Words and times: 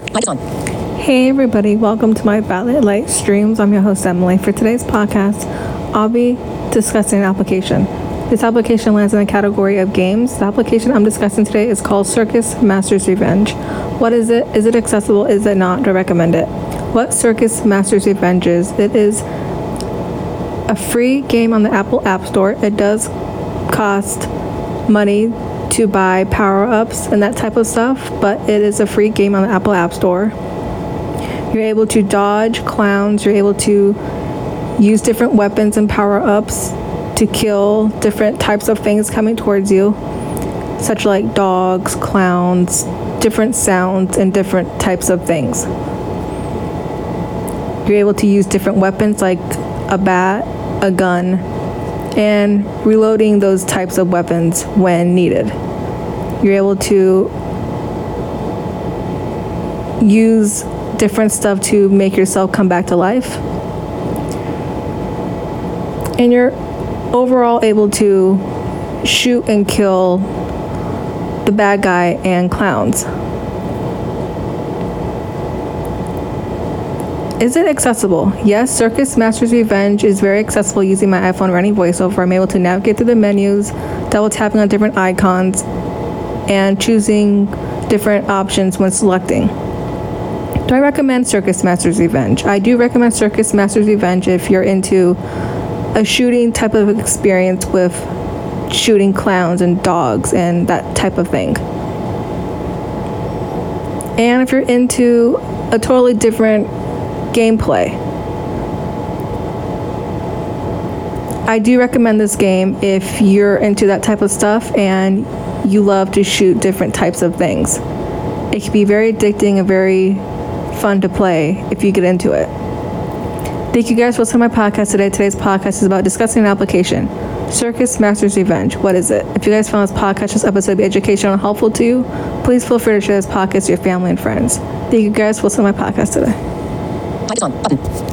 Hey 0.00 1.28
everybody, 1.28 1.76
welcome 1.76 2.14
to 2.14 2.24
my 2.24 2.40
Violet 2.40 2.82
Light 2.82 3.10
streams. 3.10 3.60
I'm 3.60 3.70
your 3.70 3.82
host 3.82 4.06
Emily. 4.06 4.38
For 4.38 4.50
today's 4.50 4.82
podcast, 4.82 5.44
I'll 5.94 6.08
be 6.08 6.36
discussing 6.72 7.18
an 7.18 7.26
application. 7.26 7.84
This 8.30 8.42
application 8.42 8.94
lands 8.94 9.12
in 9.12 9.20
the 9.20 9.30
category 9.30 9.76
of 9.76 9.92
games. 9.92 10.38
The 10.38 10.46
application 10.46 10.90
I'm 10.90 11.04
discussing 11.04 11.44
today 11.44 11.68
is 11.68 11.82
called 11.82 12.06
Circus 12.06 12.60
Masters 12.62 13.06
Revenge. 13.08 13.52
What 14.00 14.14
is 14.14 14.30
it? 14.30 14.46
Is 14.56 14.64
it 14.64 14.74
accessible? 14.74 15.26
Is 15.26 15.44
it 15.44 15.58
not? 15.58 15.86
I 15.86 15.90
recommend 15.90 16.34
it? 16.34 16.46
What 16.94 17.12
Circus 17.12 17.62
Masters 17.66 18.06
Revenge 18.06 18.46
is? 18.46 18.72
It 18.78 18.96
is 18.96 19.20
a 19.20 20.74
free 20.74 21.20
game 21.20 21.52
on 21.52 21.62
the 21.62 21.70
Apple 21.70 22.06
App 22.08 22.24
Store. 22.26 22.52
It 22.52 22.76
does 22.78 23.08
cost 23.70 24.26
money 24.88 25.30
to 25.70 25.86
buy 25.86 26.24
power 26.24 26.64
ups 26.64 27.06
and 27.06 27.22
that 27.22 27.36
type 27.36 27.56
of 27.56 27.66
stuff, 27.66 28.10
but 28.20 28.40
it 28.48 28.60
is 28.60 28.80
a 28.80 28.86
free 28.86 29.08
game 29.08 29.34
on 29.34 29.42
the 29.42 29.48
Apple 29.48 29.72
App 29.72 29.92
Store. 29.92 30.32
You're 31.52 31.64
able 31.64 31.86
to 31.88 32.02
dodge 32.02 32.64
clowns, 32.64 33.24
you're 33.24 33.34
able 33.34 33.54
to 33.54 33.94
use 34.78 35.02
different 35.02 35.34
weapons 35.34 35.76
and 35.76 35.88
power 35.88 36.20
ups 36.20 36.70
to 37.16 37.28
kill 37.32 37.88
different 38.00 38.40
types 38.40 38.68
of 38.68 38.78
things 38.78 39.10
coming 39.10 39.36
towards 39.36 39.70
you, 39.70 39.92
such 40.80 41.04
like 41.04 41.34
dogs, 41.34 41.94
clowns, 41.96 42.84
different 43.20 43.54
sounds, 43.54 44.16
and 44.16 44.32
different 44.32 44.80
types 44.80 45.10
of 45.10 45.26
things. 45.26 45.64
You're 47.88 47.98
able 47.98 48.14
to 48.14 48.26
use 48.26 48.46
different 48.46 48.78
weapons 48.78 49.20
like 49.20 49.40
a 49.90 49.98
bat, 49.98 50.44
a 50.82 50.90
gun, 50.90 51.59
and 52.16 52.64
reloading 52.84 53.38
those 53.38 53.64
types 53.64 53.98
of 53.98 54.08
weapons 54.12 54.64
when 54.64 55.14
needed. 55.14 55.48
You're 56.42 56.54
able 56.54 56.76
to 56.76 57.30
use 60.02 60.62
different 60.96 61.32
stuff 61.32 61.60
to 61.60 61.88
make 61.88 62.16
yourself 62.16 62.52
come 62.52 62.68
back 62.68 62.86
to 62.86 62.96
life. 62.96 63.36
And 66.18 66.32
you're 66.32 66.52
overall 67.14 67.64
able 67.64 67.90
to 67.90 69.02
shoot 69.04 69.48
and 69.48 69.66
kill 69.66 70.18
the 71.46 71.52
bad 71.52 71.82
guy 71.82 72.20
and 72.24 72.50
clowns. 72.50 73.04
Is 77.40 77.56
it 77.56 77.66
accessible? 77.66 78.30
Yes, 78.44 78.76
Circus 78.76 79.16
Masters 79.16 79.50
Revenge 79.50 80.04
is 80.04 80.20
very 80.20 80.40
accessible 80.40 80.84
using 80.84 81.08
my 81.08 81.32
iPhone 81.32 81.54
running 81.54 81.74
voiceover. 81.74 82.18
I'm 82.18 82.32
able 82.32 82.46
to 82.48 82.58
navigate 82.58 82.98
through 82.98 83.06
the 83.06 83.16
menus, 83.16 83.70
double 84.10 84.28
tapping 84.28 84.60
on 84.60 84.68
different 84.68 84.98
icons, 84.98 85.62
and 86.50 86.78
choosing 86.78 87.46
different 87.88 88.28
options 88.28 88.78
when 88.78 88.90
selecting. 88.90 89.46
Do 89.46 90.74
I 90.74 90.80
recommend 90.80 91.26
Circus 91.26 91.64
Masters 91.64 91.98
Revenge? 91.98 92.44
I 92.44 92.58
do 92.58 92.76
recommend 92.76 93.14
Circus 93.14 93.54
Masters 93.54 93.86
Revenge 93.86 94.28
if 94.28 94.50
you're 94.50 94.62
into 94.62 95.16
a 95.96 96.04
shooting 96.04 96.52
type 96.52 96.74
of 96.74 96.90
experience 96.98 97.64
with 97.64 97.94
shooting 98.70 99.14
clowns 99.14 99.62
and 99.62 99.82
dogs 99.82 100.34
and 100.34 100.68
that 100.68 100.94
type 100.94 101.16
of 101.16 101.28
thing. 101.28 101.56
And 104.18 104.42
if 104.42 104.52
you're 104.52 104.60
into 104.60 105.38
a 105.72 105.78
totally 105.78 106.12
different 106.12 106.66
gameplay. 107.32 108.10
I 111.46 111.58
do 111.58 111.80
recommend 111.80 112.20
this 112.20 112.36
game 112.36 112.76
if 112.82 113.20
you're 113.20 113.56
into 113.56 113.88
that 113.88 114.04
type 114.04 114.22
of 114.22 114.30
stuff 114.30 114.70
and 114.76 115.26
you 115.70 115.82
love 115.82 116.12
to 116.12 116.22
shoot 116.22 116.60
different 116.60 116.94
types 116.94 117.22
of 117.22 117.36
things. 117.36 117.78
It 118.54 118.62
can 118.62 118.72
be 118.72 118.84
very 118.84 119.12
addicting 119.12 119.58
and 119.58 119.66
very 119.66 120.14
fun 120.80 121.00
to 121.00 121.08
play 121.08 121.60
if 121.70 121.82
you 121.82 121.92
get 121.92 122.04
into 122.04 122.32
it. 122.32 122.46
Thank 123.72 123.90
you 123.90 123.96
guys 123.96 124.16
for 124.16 124.22
listening 124.22 124.48
to 124.48 124.56
my 124.56 124.70
podcast 124.70 124.90
today. 124.90 125.10
Today's 125.10 125.36
podcast 125.36 125.78
is 125.78 125.84
about 125.84 126.04
discussing 126.04 126.42
an 126.42 126.46
application. 126.46 127.08
Circus 127.50 127.98
Masters 127.98 128.36
Revenge. 128.36 128.76
What 128.76 128.94
is 128.94 129.10
it? 129.10 129.26
If 129.36 129.44
you 129.44 129.52
guys 129.52 129.68
found 129.68 129.88
this 129.88 129.96
podcast, 129.96 130.32
this 130.32 130.44
episode 130.44 130.78
be 130.78 130.84
educational 130.84 131.32
and 131.32 131.42
helpful 131.42 131.70
to 131.72 131.84
you, 131.84 132.04
please 132.44 132.66
feel 132.66 132.78
free 132.78 132.94
to 132.94 133.00
share 133.00 133.16
this 133.16 133.26
podcast 133.26 133.66
to 133.66 133.72
your 133.72 133.82
family 133.82 134.10
and 134.10 134.20
friends. 134.20 134.58
Thank 134.58 135.02
you 135.02 135.10
guys 135.10 135.38
for 135.38 135.46
listening 135.46 135.72
to 135.72 135.78
my 135.78 135.90
podcast 135.90 136.14
today. 136.14 136.49
Light 137.40 137.52
is 137.52 137.56
on. 137.56 137.62
Button. 137.62 138.09